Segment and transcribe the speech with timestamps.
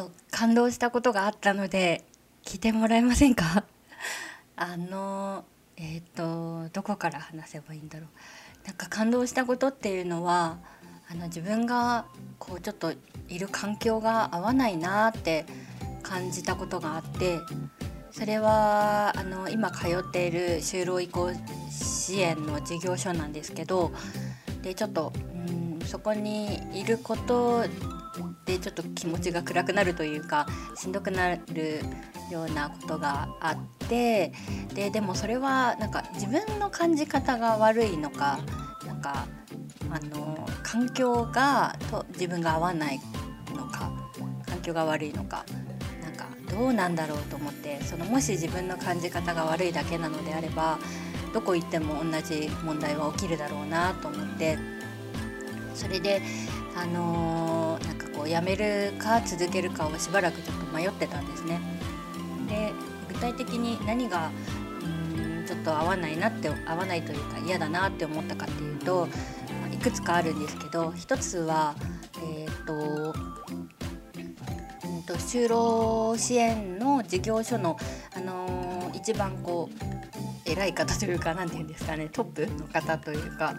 [0.00, 2.04] と感動したことがあったので
[2.44, 3.64] 聞いてもらえませんか？
[4.56, 5.44] あの
[5.76, 8.66] えっ、ー、とどこから話せばいいんだろう。
[8.66, 10.58] なんか感動したことっていうのは
[11.10, 12.04] あの自分が
[12.38, 12.92] こうちょっと
[13.28, 15.46] いる環境が合わないなって
[16.02, 17.40] 感じたことがあって
[18.10, 21.32] それはあの今通っている就労移行
[21.70, 23.92] 支援の事業所なんですけど
[24.62, 27.64] でちょっとうんそこにいること
[28.46, 30.46] でちょっと気持ちが暗くなるというか
[30.76, 31.80] しんどくなる
[32.30, 34.32] ようなことがあって
[34.74, 38.38] ででもそれはなんか自分の感じ方が悪いのか
[38.86, 39.26] なんか
[39.90, 43.00] あの環境がと自分が合わない
[43.54, 43.92] のか
[44.46, 45.44] 環境が悪いのか
[46.02, 50.78] なんかどうなんだろうと思ってそのもし自分の感じ方が悪いだけなのであれば
[51.32, 54.58] どこ行っても同じ問題は起きるだろうなと思って
[55.74, 56.22] それで
[56.76, 61.58] あのー、なんこうやめるか続けるかをしばらくちょっと迷ってたんですね。
[62.48, 62.72] で
[63.08, 64.30] 具体的に何が
[64.82, 69.08] うんちょっと合わないなって合わないというか嫌だなって思ったかっていうと
[69.72, 71.74] いくつかあるんですけど一つは
[72.22, 73.14] えっ、ー、と
[74.84, 77.78] うんと就労支援の事業所の、
[78.14, 83.54] あのー、一番こう偉い方というか何て言うんですかねトップの方というか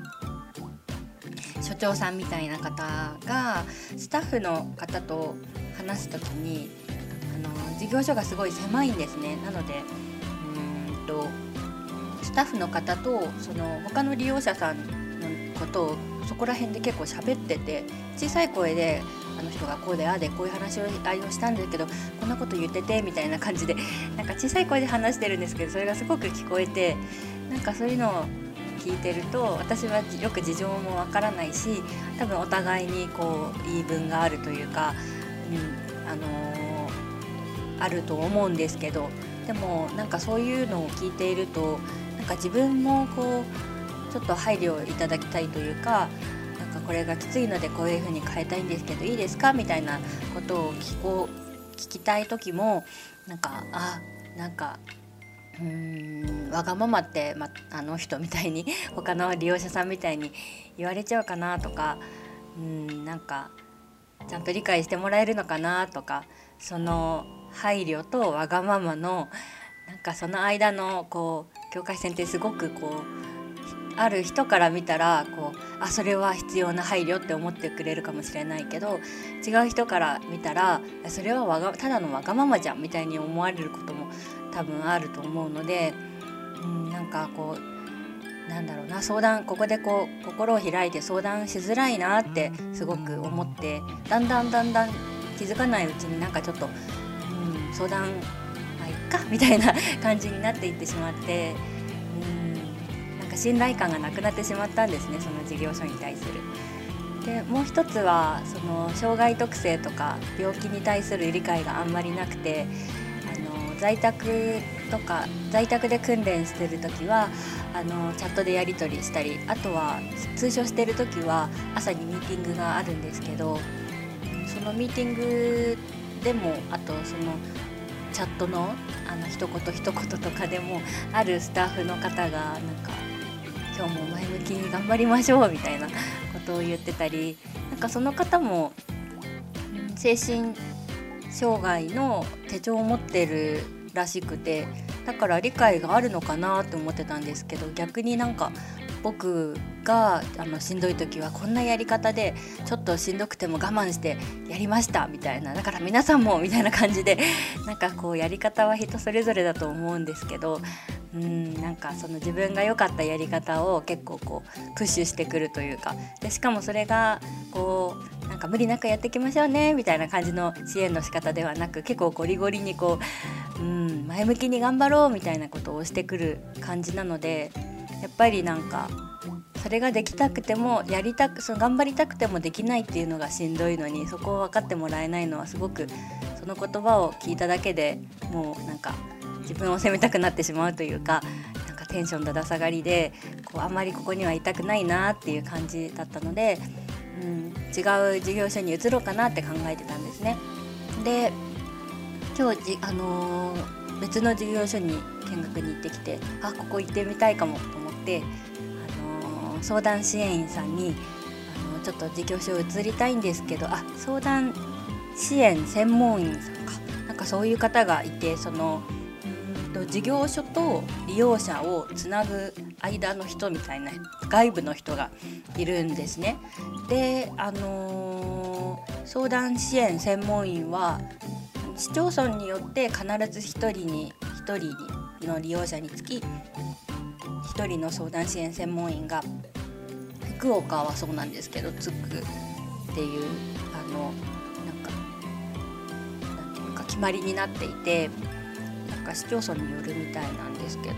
[1.62, 2.84] 所長さんみたいな方
[3.26, 3.64] が
[3.98, 5.36] スタッフの方と
[5.78, 6.70] 話す時に
[7.36, 9.38] あの事業所がすごい狭いんですね。
[9.38, 9.76] なので
[10.56, 11.28] うんと
[12.24, 17.84] スタッフの方とその他の利用者さんのことをそこら辺で結構喋ってて
[18.16, 19.02] 小さい声で
[19.40, 21.88] あの人がこうであでこういう話をあをしたんですけど
[22.20, 23.76] こんなこと言っててみたいな感じで
[24.16, 26.96] なんか小さい声で話してるんですけどそれがすごく聞こえて
[27.50, 28.26] なんかそういうのを
[28.84, 31.84] 聞いてると私はよく事情もわからないし
[32.18, 34.94] 多分お互いにこう言い分があるというか、
[35.52, 39.10] うんあのー、あると思うんですけど
[39.46, 41.80] でもなんかそういうのを聞いていると
[42.18, 43.44] なんか自分もこ
[44.10, 46.10] うちょっと配慮をいただきたいというか
[46.60, 49.54] なんかこれがきついのでこういう風に変えたいんですけどいいですか？
[49.54, 50.00] みたいな
[50.34, 52.84] ことを聞こう聞きたい時も
[53.28, 54.02] なんかあ
[54.38, 54.80] なんか
[56.52, 60.32] わがままって、ま、あの人みたいに 他の利用者さんみたいに
[60.78, 61.98] 言われちゃうかなとか
[62.58, 63.50] うんなんか
[64.28, 66.24] ちゃんと理解してもらえるのかなとか
[66.60, 69.30] その配慮とわがままの
[69.88, 73.32] なんかその間のこう境界線ってすごくこう
[73.98, 79.00] ある人から見たらこうあそれは必要な配慮って思ってくれるかもしれないけど
[79.46, 84.08] 違う人から見たらそれはわがただのわがままじゃんみたいに思われることも
[84.54, 85.94] 多分あると思うので、
[86.64, 94.90] うん、なんかこうなんだろうな相談ここでこう心を開いて相談しづらいなってすごく思ってだんだんだんだん
[95.38, 101.56] 気づかないうちになんかちょっと、うん、相談あいっかみたいな感じになっていってしまって、
[102.22, 106.42] うん、なんか信頼感がなくなってしまったんですねその事業所に対する。
[107.26, 112.66] でもう一つはその障害特性とか病気に対する理解があんまりなくて
[113.82, 114.62] 在宅
[114.92, 117.30] とか在宅で訓練してる時は
[117.74, 120.00] あのチャットでやり取りしたりあとは
[120.36, 123.58] 通所してる時は朝にミーティングがあるんですけど
[124.46, 125.78] そのミーティング
[126.24, 127.34] でもあとその
[128.14, 128.70] チャットの
[129.10, 130.80] あの一言一言とかでも
[131.12, 132.92] あるスタッフの方がなんか
[133.76, 135.94] 今日も前向きに頑張りましょうみたいなこ
[136.46, 137.36] とを言ってたり
[137.72, 138.74] なんかその方も
[139.96, 140.54] 精神
[141.32, 143.62] 障害の手帳を持ってる
[143.94, 144.68] らしくて
[145.06, 148.52] だから理解があるのかなと思ってたんですけど逆になんか
[149.04, 152.36] 僕があのしんどい時はこんなやり方で
[152.66, 154.18] ちょっとしんどくても我慢して
[154.48, 157.18] やりましたみたいなだから皆さんもみたいな感じで
[157.66, 160.62] なんかこうやり方は人それぞれだと思うんですけど
[161.16, 167.20] うんなんかその自分が良かったやり方を結構こうプッシュしてくるというかでしかもそれが
[167.52, 168.11] こう
[168.42, 173.00] か無理なくやっていきましょうねみたいな感じの支援の仕方ではなく結構ゴリゴリにこ
[173.60, 177.52] ううん前向きに頑張ろうみたいなことをしてくる感じなので
[178.02, 178.90] やっぱりなんか
[179.62, 185.88] それができたくてもやりたくその頑張りたくてもできないっていうのがしんどいのにそこを分かってもらえないのはすごく
[186.40, 188.00] その言葉を聞いただけで
[188.32, 188.96] もうなんか
[189.42, 191.22] 自分を責めたくなってしまうというか
[191.68, 193.14] なんかテンションだだ下がりで
[193.46, 196.58] こうあんまりここにはいたくないなっていう感じだったので
[197.22, 200.38] うん、違う事業所に移ろうかなって考えてたんですね。
[201.04, 201.32] で
[202.38, 204.98] 今日じ、あのー、別の事業所に
[205.30, 208.22] 見学に行ってきてあここ行ってみたいかもと思って、あ
[209.02, 210.96] のー、相談支援員さんに、
[211.74, 214.54] あのー、ちょっと事業所移りたいんですけどあ相談
[215.16, 216.74] 支援専門員さんか
[217.08, 218.82] なんかそういう方がいてその
[219.72, 223.92] と事業所と利用者をつなぐ間の人みたいな
[224.30, 225.10] 外部の人が
[225.58, 226.38] いるんですね。
[226.90, 231.00] で、あのー、相談支援専門員は
[231.76, 234.14] 市町村によって必ず1人に
[234.46, 234.58] 1
[235.20, 236.22] 人の利用者につき
[237.56, 239.22] 1人の相談支援専門員が
[240.38, 242.00] 福岡はそうなんですけどつくっ
[242.96, 243.26] ていう
[243.74, 244.12] あの
[244.66, 244.92] なんか
[246.36, 248.10] なんていうか決まりになっていて
[249.02, 250.96] か市町村によるみたいなんですけど。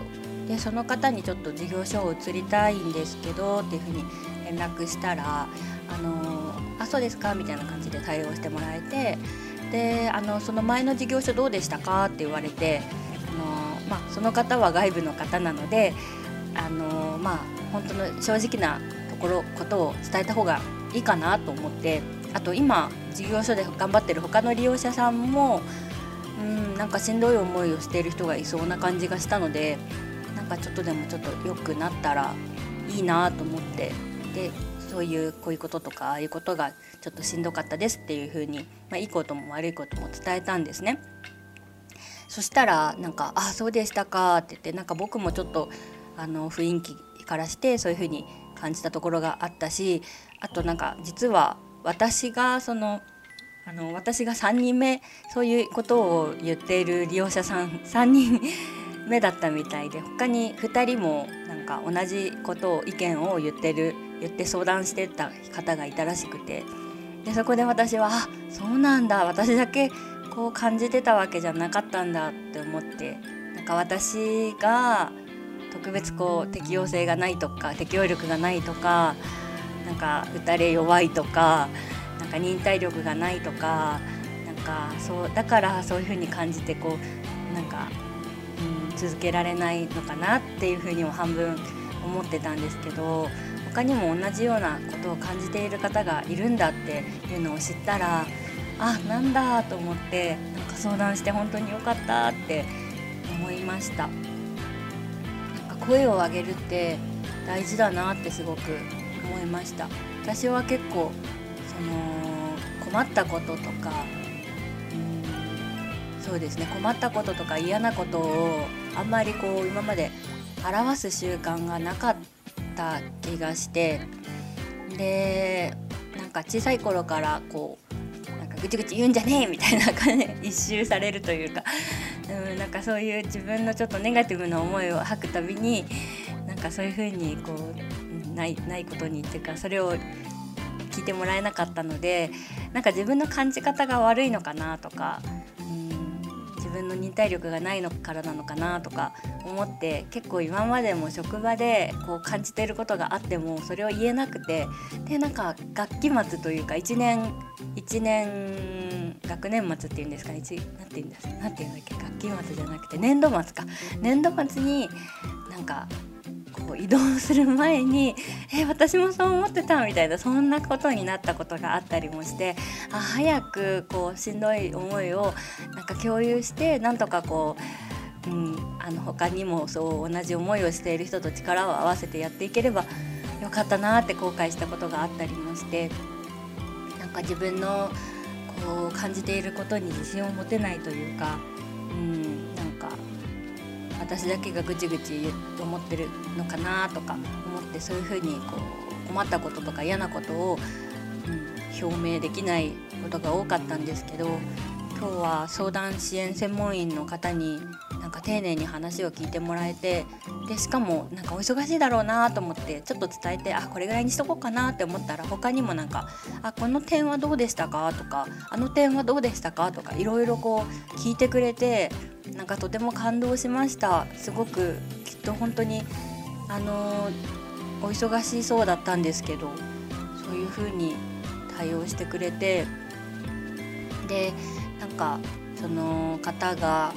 [0.48, 4.04] でその方にちょっと事業所を移りたいんですけどっていうふうに
[4.44, 5.48] 連絡したら
[5.88, 9.18] 「あのあそうですか」みたいな感じで対応してもらえて
[9.72, 12.06] であのその前の事業所どうでしたか？
[12.06, 12.82] って言われて
[13.30, 15.94] あの、まあ、その方は外部の方なので
[16.56, 17.38] あの、まあ、
[17.72, 20.60] 本当の正直なところことを伝えた方が
[20.94, 22.02] いいかなと思って
[22.34, 25.62] あと今事業所で頑張ってる他の利用者さんも
[26.40, 29.78] うんなんかしんどい思いをしている人がいそうな感じがしたので
[30.36, 32.34] なんかちょっとでもちょっと良くなったら
[32.90, 33.92] いいなと思って
[34.34, 38.60] でそういうこういうこととかああいうことがちょっとしんどかったですっていう風に、
[38.90, 41.00] まあ、いいことも悪いことも伝えたんですね。
[42.28, 45.70] そしたらなんか「あそうでしたか」って言ってなんか僕もちょっと
[46.18, 46.96] あの雰囲気
[47.26, 48.26] からしてそういう風に
[48.56, 50.02] 感じたところがあったし
[50.40, 53.02] あとなんか実は私がその
[53.66, 55.02] あの私が3人目
[55.34, 58.42] そういうことを言っている利用者さん3人
[59.08, 66.64] 目だったみたいで他に2人もなんか同じことを意見を言ってる言って相談してた方がいたらしくて
[67.26, 69.90] でそこで私はあそうなんだ私だけ
[70.34, 73.18] こう感じてたわけじゃなかったんだって思って
[73.56, 75.12] なんか私が
[75.72, 79.16] 特別こう適応性がないとか適応力がないとか
[79.86, 81.70] なんか打たれ弱いとか
[82.20, 84.00] なんか忍耐力がないとか
[84.46, 86.98] なんかそうだからそういう風に感じてこ
[87.52, 87.90] うなんか、
[88.90, 91.56] うん、続けられないのかなっていう風にも半分
[92.06, 93.30] 思ってたんですけど
[93.74, 98.26] 他にも同じようなことを感じている方がいるんだっていうのを知ったら
[98.80, 102.66] あなんだと思ってなんか相談して本当に良かったって
[103.40, 104.08] 思いました。
[104.08, 106.98] なんか声を上げるって
[107.48, 108.62] 大事だなってすごく
[109.26, 109.88] 思いました。
[110.22, 111.12] 私は結構
[111.78, 114.06] その困ったこととか
[114.92, 118.66] うんそうですね困ったこととか嫌なことを
[118.96, 120.12] あんまりこう今まで
[120.66, 122.16] 表す習慣がなかっ
[122.76, 124.02] た気がして
[124.98, 125.74] で
[126.18, 127.78] なんか小さい頃からこ
[128.28, 131.64] うなんかぐちぐち言うんじゃねえみたいな感じで 一周されるというか、
[132.30, 135.86] うん、なんかそういう自分のちょっとネガティブな思いを吐くたびに
[136.48, 139.96] なんかそういうふうにこうないないことにっていうかそれを
[140.94, 142.30] 聞いてもらえなかったので
[142.72, 145.22] なんか自分の感じ方が悪いのかなとか、
[145.60, 149.14] うん、自分の忍耐力がないのからなのかなとか
[149.44, 154.68] 思って結構今までも職場でこう感じていることがあってもそれを言えなくて
[155.06, 157.34] でなんか学期末というか1年
[157.76, 160.56] 1年学年末っていうんですか何て
[160.96, 163.66] 言うんですなんて言うんだっけ学期末じゃなくて年度末か。
[164.02, 164.90] 年度末に
[165.50, 165.88] なんか
[166.64, 168.16] こう移動する前に
[168.54, 172.56] 「え私もそう思ってた」みたいなそんなことになったことがあったりもして
[172.92, 175.34] あ早くこうしんどい思いを
[175.76, 177.56] なんか共有してなんとかこ
[178.28, 182.86] う、うん、あの他にもそう同じ思いをしている人と力を合わせてやっていければ
[183.42, 185.90] よかったなって後悔したことがあったりもして
[187.00, 187.90] なんか自分の
[188.66, 191.38] こう感じていることに自信を持てないというか、
[191.92, 192.43] うん、
[194.00, 195.28] 私だけがぐちぐち
[195.60, 198.58] 思ってるのかなとか思ってそういうふうにこ
[199.06, 200.58] う困ったこととか嫌なことを、
[201.28, 202.74] うん、表明できない
[203.04, 204.28] ことが多かったんですけど
[204.98, 207.62] 今日は相談支援専門員の方に
[208.14, 210.06] か丁寧に話を聞いてもらえて
[210.48, 216.08] でしかもなんかお忙しいだろうなと思ってちょっと伝えてあこれぐらいにしとこうかなって思ったら他にもなんか
[216.44, 220.66] 「あこの点はどうでしたか?」とか「あの点はどうでしたか?」とかいろいろこ
[220.96, 221.92] う聞いてくれて
[222.36, 225.84] なんかとても感動しましたすごくきっと本当に
[226.50, 227.10] あの
[227.82, 229.50] お忙しそうだったんですけど
[230.26, 230.96] そういう風に
[231.58, 232.66] 対応してくれて
[234.08, 234.34] で
[234.80, 235.20] なんか
[235.60, 236.94] その方が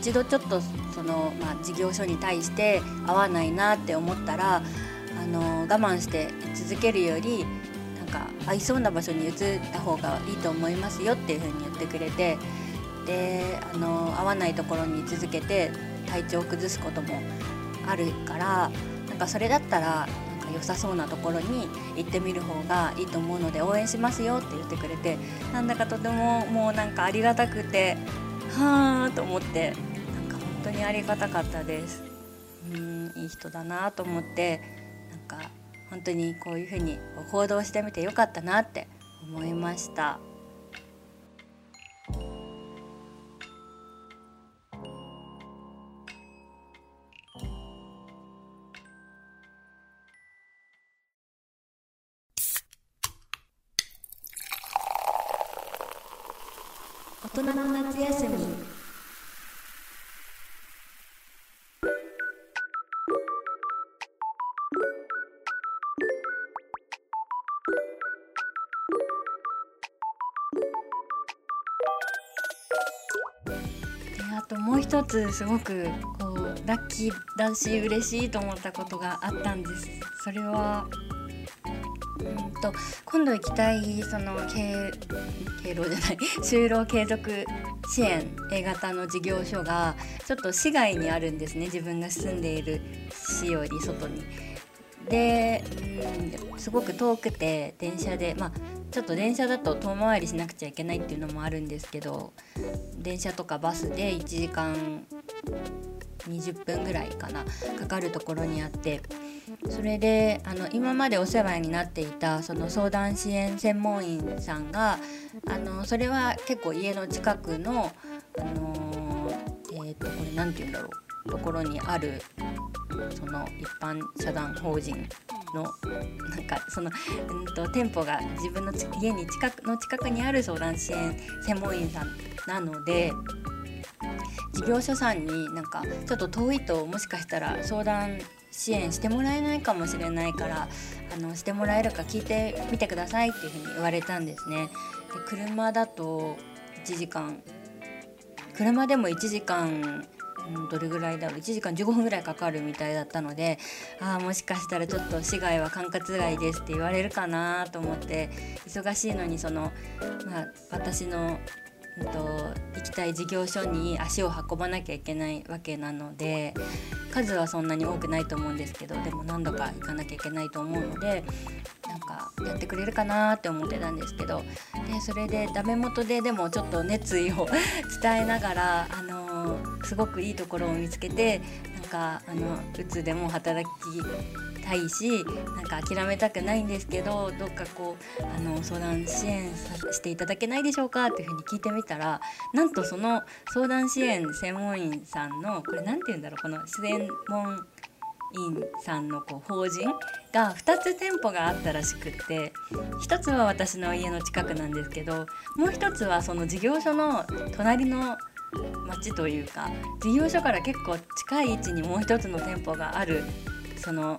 [0.00, 0.60] 一度ちょっと
[0.94, 7.44] その、まあ、事業所に対して合わないなって思ったらあの我慢して続けるより
[7.96, 9.32] なんか合いそうな場所に移っ
[9.72, 12.38] た方がいいと思いますよっていう風に言ってくれて
[13.06, 15.70] であの合わないところに続けて
[16.06, 17.20] 体調を崩すことも
[17.86, 18.70] あるから
[19.08, 25.16] なんかそれだったらなんかか良さそうなところに行ってみる方がいいと思うので応援しますよって言ってくれて
[25.52, 27.96] なんだかとてももうなんかありがたくて
[28.56, 29.74] はあと思って
[30.62, 32.02] 当にありがたかったです
[32.72, 34.60] うんいい人だなと思って
[35.10, 35.50] なんか
[35.90, 36.98] 本当にこういうふうに
[37.30, 38.86] 報道してみてよかったなって
[39.28, 40.20] 思いました。
[74.50, 75.86] ともう一つすごく
[76.18, 79.88] こうラッキーだし嬉しいと思ったことがあったんです
[80.24, 80.88] それは
[82.18, 82.72] うんと
[83.04, 84.90] 今度行きたいその経
[85.62, 87.44] 経路じゃない 就労継続
[87.94, 89.94] 支援 A 型の事業所が
[90.26, 92.80] ちょっと市外にあるんですね自分が住んでいる
[93.12, 94.24] 市より外に。
[95.08, 95.64] で
[96.52, 98.52] うんすごく遠くて電車でまあ
[98.90, 102.32] ちょっと電車だと遠回りしなくちゃいけないっていうのもあるんですけど
[102.98, 105.06] 電車とかバスで1時間
[106.28, 107.44] 20分ぐらいかな
[107.78, 109.00] かかるところにあって
[109.68, 114.98] それであの今までお世話になっていたその相談支援専門員さんが
[115.48, 117.92] あのそれは結構家の近くの、
[118.38, 119.32] あの
[119.72, 120.90] えー、とこれ何て言うんだろ
[121.26, 122.20] うところにある
[123.14, 125.08] その一般社団法人
[125.54, 126.90] のなんかその、
[127.28, 132.08] うんと、店舗が自分の家に近くの近くにある相談支援専門員さん
[132.46, 133.12] なので
[134.52, 138.18] 事業所さんになんかちょっと遠いともしかしたら相談
[138.50, 140.68] 支援してもらえないかもしれないから
[141.14, 144.66] あのしてもらえるか聞いてみてくださいっていうふうに言われたんですね。
[144.66, 144.70] で
[145.26, 146.36] 車だと
[146.84, 147.42] 1時間
[148.54, 150.06] 車でも1時間
[150.70, 151.38] どれぐらいだろう。
[151.38, 153.58] 1時間15分ぐらいかかるみたいだったので
[154.00, 158.30] ああもしかしたらちょっと市外は管轄外ですって言われるかなと思って
[158.66, 159.72] 忙しいのにその、
[160.26, 161.38] まあ、私の
[161.98, 162.18] えっと、
[162.76, 166.54] 行きたい事業所に足を運ばなきゃいけないわけなので
[167.12, 171.24] 数はそんなに多くないと思うんですけどでも何度か行かなきゃいけないと思うので
[171.86, 177.48] なんかやってくれるかなって思ってたんですけどでそれでダメ元ででもちょっと熱意を
[178.00, 179.19] 伝えながら、あの、
[179.84, 181.40] すごくいいところを見つけて
[181.74, 185.24] なんかあのうつでも働きたいし
[185.56, 189.50] なんか諦めたくないんですけどどっかこうあの相談支援
[189.90, 192.20] していただけないでしょうかっていうふうに聞いてみたら
[192.54, 193.22] なんとその
[193.52, 197.66] 相談支援専門員さんのこれ何て言うんだろうこの専門
[198.32, 199.88] 員さんのこう法人
[200.32, 202.52] が2つ店舗があったらしくって
[203.08, 207.24] 1つは私の家の近くなんですけどもう1つはその事業所の
[207.56, 208.16] 隣の
[208.86, 209.70] 町というか
[210.02, 213.22] 事業所から結構近い位置にもう1つの店舗がある
[213.76, 214.18] その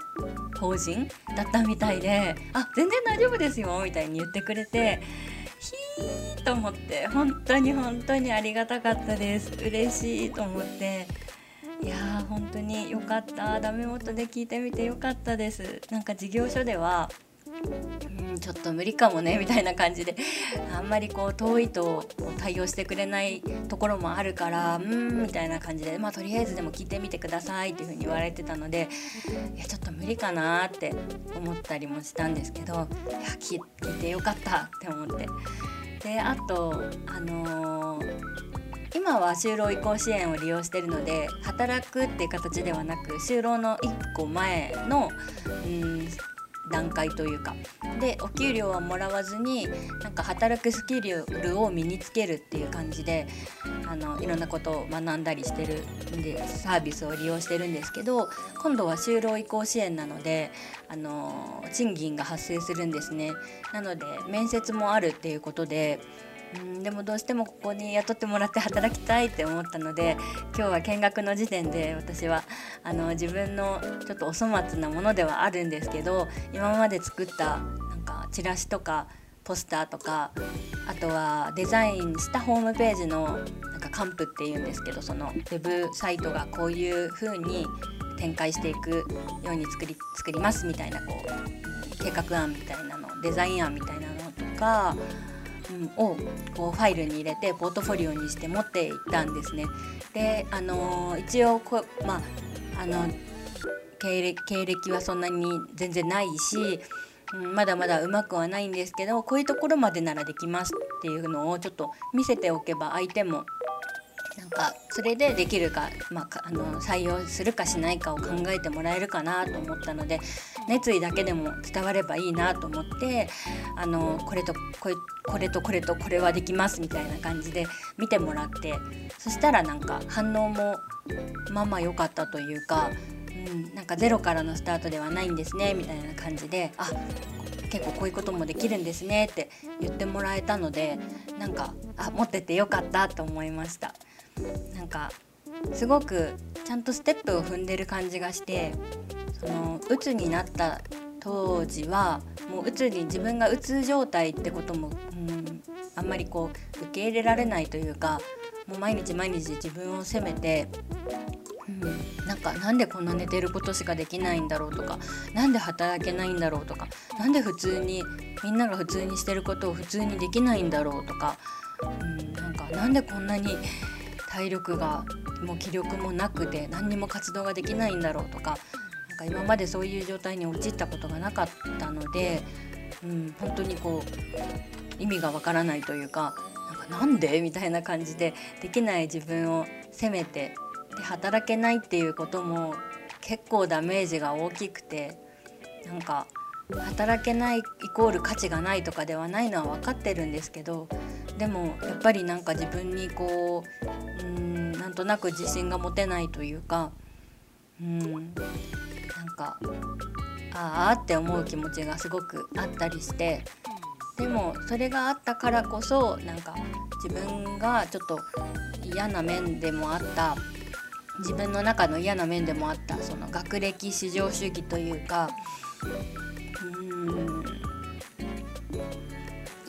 [0.60, 5.02] 法人だったみたいで「あ全然大丈夫ですよ」みたいに言ってくれて
[5.60, 9.52] ひーと思って本当に本当にありがたかったです。
[9.64, 11.08] 嬉しいと思って
[11.84, 13.60] いやー本当に良かった。
[13.60, 15.82] ダメ元で聞いてみて良かったです。
[15.92, 17.10] なんか事業所では
[17.64, 20.16] うんちょっと無理かもねみたいな感じで
[20.74, 22.04] あんまりこう遠いと
[22.40, 28.90] 対応してくれないところもあるからうんみたいな感じでまあとりあえずでも聞いてみてくださいっていう風に言われてたので
[29.56, 30.94] いやちょっと無理かなって
[31.36, 32.88] 思ったりもしたんですけどいや
[33.40, 35.28] 聞いてよかったって思って。
[36.02, 38.52] であとあのー
[38.94, 45.10] 今は就労移行支援を利用してるので働くっていう形ではなく就労の1個前の、
[45.66, 46.08] うん、
[46.70, 47.56] 段階というか
[48.00, 49.68] でお給料はもらわずに
[50.02, 51.26] なんか働くスキル
[51.60, 53.28] を身につけるっていう感じで
[53.88, 55.82] あのいろんなことを学んだりしてる
[56.18, 58.30] んでサービスを利用してるんですけど
[58.62, 60.52] 今度は就労移行支援なので
[60.88, 63.32] あの賃金が発生するんですね。
[63.74, 66.00] なので面接もあるっていうことで
[66.56, 70.18] うんでもどうしてもここに雇ってもらって働きたいって思ったので
[70.56, 72.44] 今日は見学の時点で私は
[72.84, 79.08] あの自分のちょっとお粗末なものではあるんですけど今まで作ったなんかチラシとか
[79.44, 80.32] ポスターとか
[80.88, 83.40] あとはデザインしたホームページの
[83.72, 87.66] なんかカンプっていうんですけどそのウェブサイトがこういう風に
[88.18, 94.96] 展開していくように作り作りますみたいなこう計画案みたいなのデザイン案みたいなのとか、
[95.98, 96.16] を
[96.56, 99.66] こうファイルに入れてポートフォリオにして持っていったんですね。
[100.14, 102.22] であの、一応こまあ
[102.82, 103.06] あの
[104.00, 106.80] 経歴経歴はそんなに全然ないし、
[107.34, 113.46] うん、まだまだうまくはないんですけどこういうところまでならできますっていうのをちょっと見せておけば相手も
[114.38, 120.20] なんかそれでできるか,、まあ、あの採用するかしないかを考えてもらえるかなと思ったので
[120.68, 123.30] 熱意だけでも伝わればいいなと思って
[123.76, 127.66] あのこれとこれこれとこれとこれはできますみたいな感じで
[127.98, 128.74] 見てもらって
[129.18, 130.78] そしたらなんか反応も
[131.52, 132.90] まあまあ良かったというか、
[133.30, 136.90] うん、なんかゼロからのスタートではないんですねみたいな感じであ
[137.72, 139.50] 結構こういうこともできるんですねって
[139.80, 141.00] 言ってもらえたので
[141.40, 143.94] なんかあ持っててよかったと思いました。
[144.76, 145.12] なんか
[145.74, 146.34] すごく
[146.66, 148.74] ちゃんとステップを踏んでる感じがして
[149.40, 150.82] その鬱になった
[151.20, 155.62] 当時はもう鬱に自分が鬱状態ってことも、うん、
[155.96, 158.20] あんまりこう受け入れられないというか
[158.68, 160.68] もう毎日毎日自分を責めて、
[161.68, 164.98] うん、なんかなんでこんな寝てることしかできないんだろうとか
[165.34, 166.88] 何で働けないんだろうとか
[167.20, 168.04] 何で普通に
[168.44, 171.38] みんなが普通にしてることを普通にできないんだろうとか、
[171.84, 173.58] うん、なんかなんでこんなに
[174.32, 175.04] 体力が
[175.44, 178.58] もう気力もなくて何にも活動ができないんだろうとか
[179.10, 182.42] なんか今までそういう状態に陥ったことがなかったので、
[183.04, 184.02] うん、本当にこ
[185.00, 186.34] う意味がわからないというか
[186.70, 190.56] なんかなんでみたいな感じでできない自分を責めて
[190.96, 192.76] で働けないっていうことも
[193.20, 195.18] 結構ダメージが大きくて
[195.86, 196.26] なんか
[196.80, 197.64] 働けないイ
[197.94, 200.88] コール価値がないとかではないのは分かってるんですけど
[201.38, 206.92] でもやっぱりなんか自分にこううんなんとなく自信が持てないというか
[207.82, 208.24] うんなん
[209.36, 209.60] か
[210.54, 213.44] ああって思う気持ちがすごくあったりして
[214.18, 216.56] でもそれがあったからこそなんか
[217.04, 218.20] 自分がちょっと
[218.84, 220.36] 嫌な面でもあった
[221.20, 225.30] 自分の中の嫌な面でもあったその学歴至上主義というか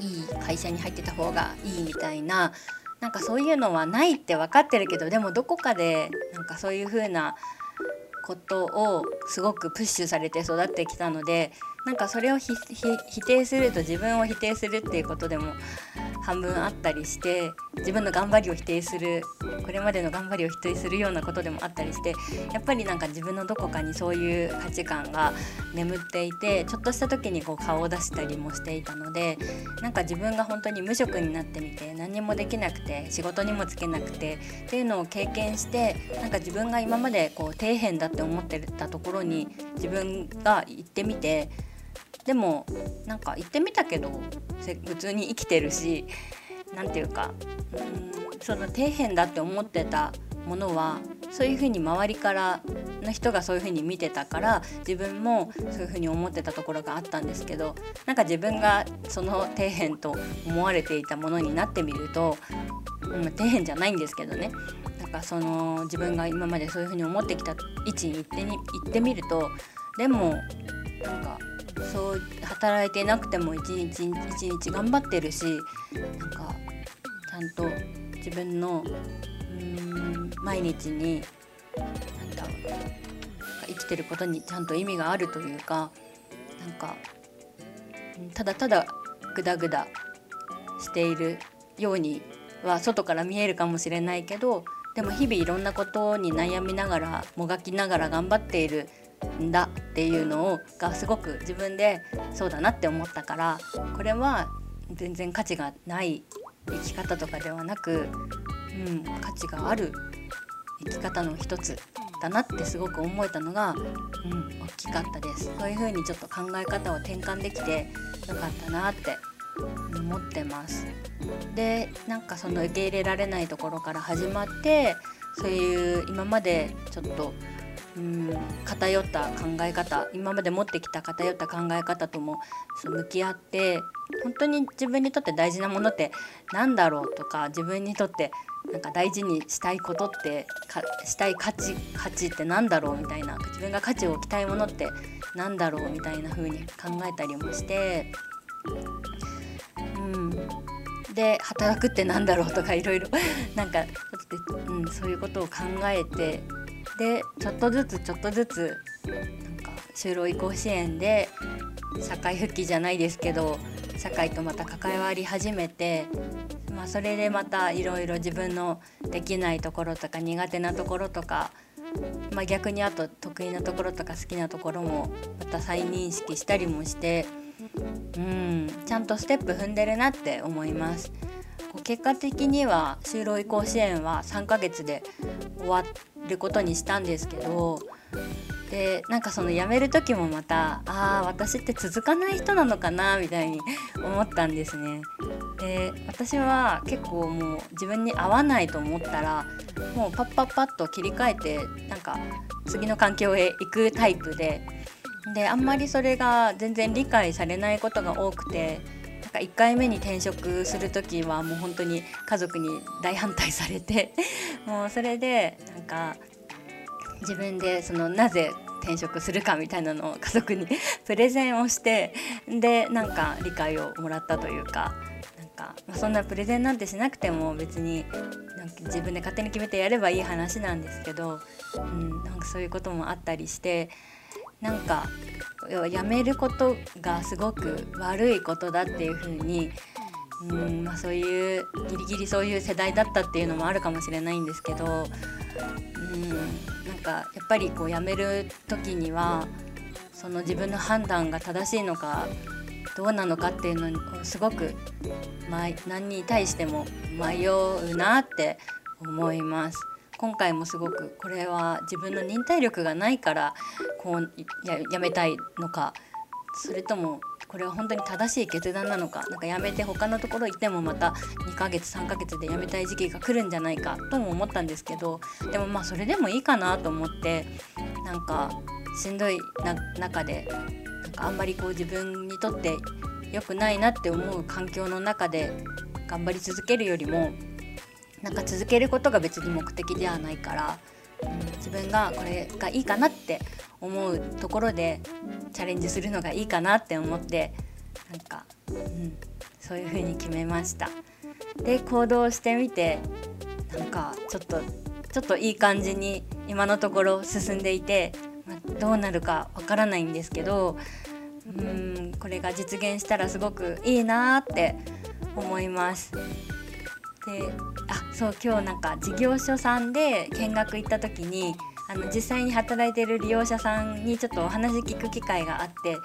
[0.02, 2.52] いい会社に入ってた方がいいみたいな
[3.00, 7.36] なんかそういうのはないって分かってるけどでもどこかでなんかそういう風な
[8.24, 11.52] ことをすごくプッシュされて育ってきたので
[11.84, 12.54] なんかそれを否
[13.26, 15.52] 定すると自分を否定するっていうことでも
[16.22, 19.22] 半分あったりして自分の頑張りを否定する
[19.64, 22.14] これまでの頑張りを否定するようなことでもあったりして
[22.52, 25.32] やっぱりなんか自分のどこかにそういう価値観が
[25.74, 29.36] 眠っていてちょっとした時にこう顔を出したりもしていたので
[29.80, 41.50] なんか自分が本当に無職になってみて何にもできなくて仕事にもつけなくてっていうのを経験してなんか自分が今までこう底辺だって思ってたところに自分が行ってみて
[42.24, 42.66] でも
[43.06, 44.20] なんか行ってみたけど
[44.86, 46.06] 普通に生きてるし
[46.74, 47.32] 何て言うか
[47.72, 50.12] うんその底辺だって思ってた
[50.46, 50.98] ものは
[51.30, 52.60] そういうふうに周りから
[53.02, 57.74] の人がそういうふうに見てたから自分もそういうふうに思ってたところがあったんですけど
[58.06, 60.14] なんか自分がその底辺と
[60.46, 62.36] 思われていたものになってみると、
[63.02, 64.50] うん、底辺じゃないんですけどね。
[65.00, 67.52] なんかその自分が今までそういうふうに思ってきた
[67.86, 69.50] 位置に行ってに行ってみると
[69.98, 70.34] でも
[71.02, 71.38] なんか
[71.92, 75.44] そう働いてなくても一日一日頑張ってるし
[75.92, 76.54] なんか
[77.30, 77.64] ちゃんと
[78.16, 78.84] 自分の
[79.58, 81.22] うん毎日に
[81.76, 82.82] なんだろう
[83.66, 85.90] 生きてることにちゃんと意味があるというか
[86.60, 86.94] なんか
[88.34, 88.86] ただただ
[89.34, 89.86] グダグダ
[90.80, 91.38] している
[91.78, 92.22] ように
[92.64, 98.88] は外から見えるかもしれないけどでも日々いろんなことに悩みながらもがきながら頑張っている
[99.40, 103.58] んだっていうのをがすごく自分でそうだなって思ったから
[103.96, 104.48] これは
[104.90, 106.22] 全然価値がない
[106.68, 108.08] 生き方とかではなく、
[108.86, 109.92] うん、価値がある
[110.84, 111.76] 生き方の一つ
[112.22, 115.50] だなってすごく思えたのが、うん、大きかったです。
[115.58, 117.88] そういう風にちょっと考え方を転換できて
[118.28, 119.18] よかったなって
[119.98, 120.86] 思ってます。
[121.54, 124.96] でなんかその受け入れられないところから始まって
[125.34, 127.32] そういう今までちょっと
[127.96, 132.40] うん偏った考え方今まで持ってきた偏った考え方とも
[132.84, 133.80] 向き合って
[134.22, 136.10] 本当に自分にとって大事なものって
[136.52, 138.30] 何だろうとか自分にとって
[138.70, 144.88] なんか大事にしたいことってかしたい価値価値って何だろうみたいな自分が価値を置きたいものって
[145.34, 146.66] 何だろうみたいな風に考
[147.04, 148.12] えたりもして、
[149.98, 150.30] うん、
[151.14, 153.08] で働くって何だろうとかいろいろ
[153.56, 153.80] なんか、
[154.68, 155.52] うん、そういうことを考
[155.84, 156.42] えて
[156.98, 158.76] でちょっとずつちょっとずつ
[159.06, 161.28] なんか就労移行支援で
[162.00, 163.58] 社会復帰じゃないですけど
[163.98, 166.06] 社会とまた関わり始めて、
[166.74, 171.50] まあ、それでまたいろいろ自分のできないところとか苦手なところとか
[172.32, 177.26] まあ、逆にあと得意なところとか好きなところもまた再認識したりもして
[178.16, 181.12] うんちゃんとステップ踏んでるなって思います。
[181.84, 185.02] 結果的には就労移行支援は3ヶ月で
[185.58, 185.84] 終わ
[186.28, 187.80] ることにしたんですけど
[188.70, 193.60] でなんかその辞める時もまたああ私って続かない人なのかなみたいに
[194.02, 195.02] 思ったんですね。
[195.60, 199.44] で私は結構もう自分に合わないと思ったら
[199.94, 202.18] もうパッパッパッと切り替えてなんか
[202.66, 204.62] 次の環境へ行くタイプで
[205.34, 208.80] であんまりそれが全然理解されないことが多くて
[209.32, 212.68] か1回目に転職する時はもう本当に家族に
[213.02, 214.14] 大反対されて
[214.66, 216.16] もうそれでなんか
[217.20, 218.50] 自分でそのなぜ
[218.82, 220.66] 転職するかみたいなのを家族に
[221.06, 222.14] プレゼンをして
[222.48, 224.94] でなんか理解をもらったというか
[225.38, 228.04] なんか、まあ、そんなプレゼンなんてしなくても別に
[228.56, 231.40] なんか自分で勝手に決めてやればいい話なんですけど、
[231.76, 233.88] うん、なんかそういうこともあったりして
[234.62, 235.06] なんか
[235.90, 239.70] やめることがすごく悪いことだっていうふうに
[240.48, 249.46] うんまあ、そういうギリギリそういう世代だったっていうのもあるかもしれないんですけどうんなんかやっぱりこう辞める時には
[250.12, 252.26] その自分の判断が正しいのか
[252.96, 254.74] どうなのかっていうのをすごく
[255.86, 256.86] 何に対しても
[257.18, 258.58] 迷うなって
[259.00, 259.91] 思います。
[260.22, 263.54] 今回もすごくこれは自分の忍耐力がないから
[263.98, 264.32] こう
[264.64, 265.92] ややめたいのか。
[266.54, 269.24] それともこれは本当に正しい決断なのか。
[269.30, 271.08] なんかやめて他のところ行ってもまた
[271.48, 275.20] 2ヶ月3ヶ月で辞めたい時期が来るんじゃないかとも思ったんですけど。
[275.50, 277.44] でもまあそれでもいいかなと思って
[278.04, 278.48] なんか
[279.02, 280.48] しんどいな中で
[281.02, 282.76] なんかあんまりこう自分にとって
[283.32, 285.64] 良くないなって思う環境の中で
[286.06, 287.32] 頑張り続けるよりも
[288.22, 290.78] なんか続けることが別に目的ではないから、
[291.22, 293.40] うん、自分がこれがいいかなって
[293.80, 295.00] 思うところで
[295.52, 297.52] チャレンジするのがいいかなって思って
[298.10, 299.16] なんか、うん、
[299.60, 300.88] そういう風に決めました。
[301.56, 302.98] で行動してみて
[303.76, 304.60] なんかちょっと
[305.12, 308.12] ちょっといい感じに今のところ進んでいて、
[308.46, 310.78] まあ、どうなるかわからないんですけど
[311.46, 314.76] うんこれが実現したらすごくいいなって
[315.36, 316.12] 思います。
[317.26, 317.52] で
[317.88, 321.54] あそう今日なんか事業所さんで見学行った時に
[321.88, 325.96] あの実際に働いてる利用者さんにちょっとお話聞く機会があって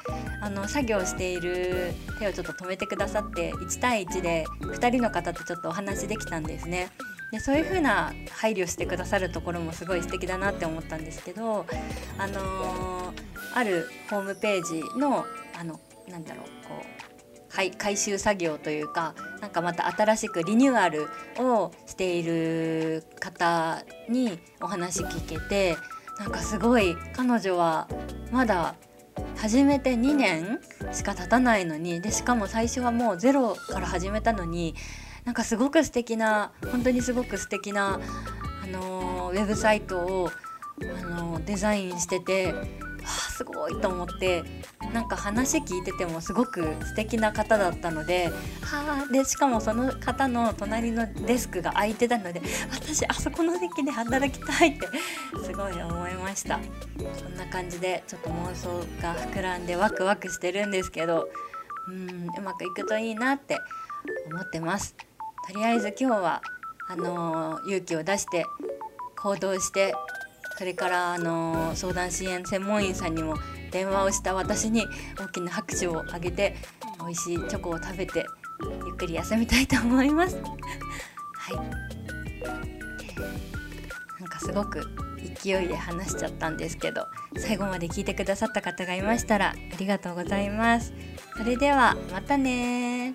[0.41, 6.89] あの作業している手をちょっと止めてくださって1対1で2人の方とちょっとお話できたんですね。
[7.31, 11.65] でそういう風な配慮してくださるところもすごい素敵だなって思ったんですけど、
[12.17, 13.13] あのー、
[13.53, 15.25] あるホームページの
[15.59, 16.96] あのなんだろうこう
[17.49, 21.07] 回収作業というかなんかまた新しくリニューアル
[21.39, 25.75] をしている方にお話聞けて
[26.19, 27.87] なんかすごい彼女は
[28.31, 28.75] まだ
[29.35, 30.59] 始めて2年
[30.91, 34.75] しか経たないのにでしかも最初はもうゼロから始めたのに
[35.25, 37.99] なんかすごく素敵な本当にすごく素敵な
[38.63, 40.29] あのウェブサイトを
[40.81, 42.53] あのデザインしてて
[43.03, 44.43] あすごいと思って
[44.93, 48.29] なんか話聞いててもすごく素敵な方だったので
[48.61, 54.87] はあでしかもその方の隣のデスクが空いてたので私あそこの席で働きたいって
[55.43, 56.59] すごい思いました。
[57.17, 58.69] そんな感じでちょっと妄想
[59.01, 61.29] が膨らんでワクワクしてるんですけど
[61.87, 63.57] うんうまくいくといいなって
[64.31, 64.95] 思ってます。
[65.47, 66.41] とりあえず今日は
[66.89, 68.45] あのー、勇気を出して
[69.17, 69.93] 行動して
[70.57, 73.35] それからあの相談支援専門員さんにも
[73.71, 74.85] 電話をした私に
[75.19, 76.55] 大きな拍手をあげて
[76.99, 78.25] 美味しいチョコを食べて
[78.85, 80.37] ゆっくり休みたいと思います。
[81.37, 81.55] はい。
[84.19, 84.81] なんかすごく
[85.43, 87.05] 勢いで話しちゃったんですけど
[87.37, 90.93] 最後まで聞いてくださった方がいましたらありがとうございます。
[91.37, 93.13] それではまたね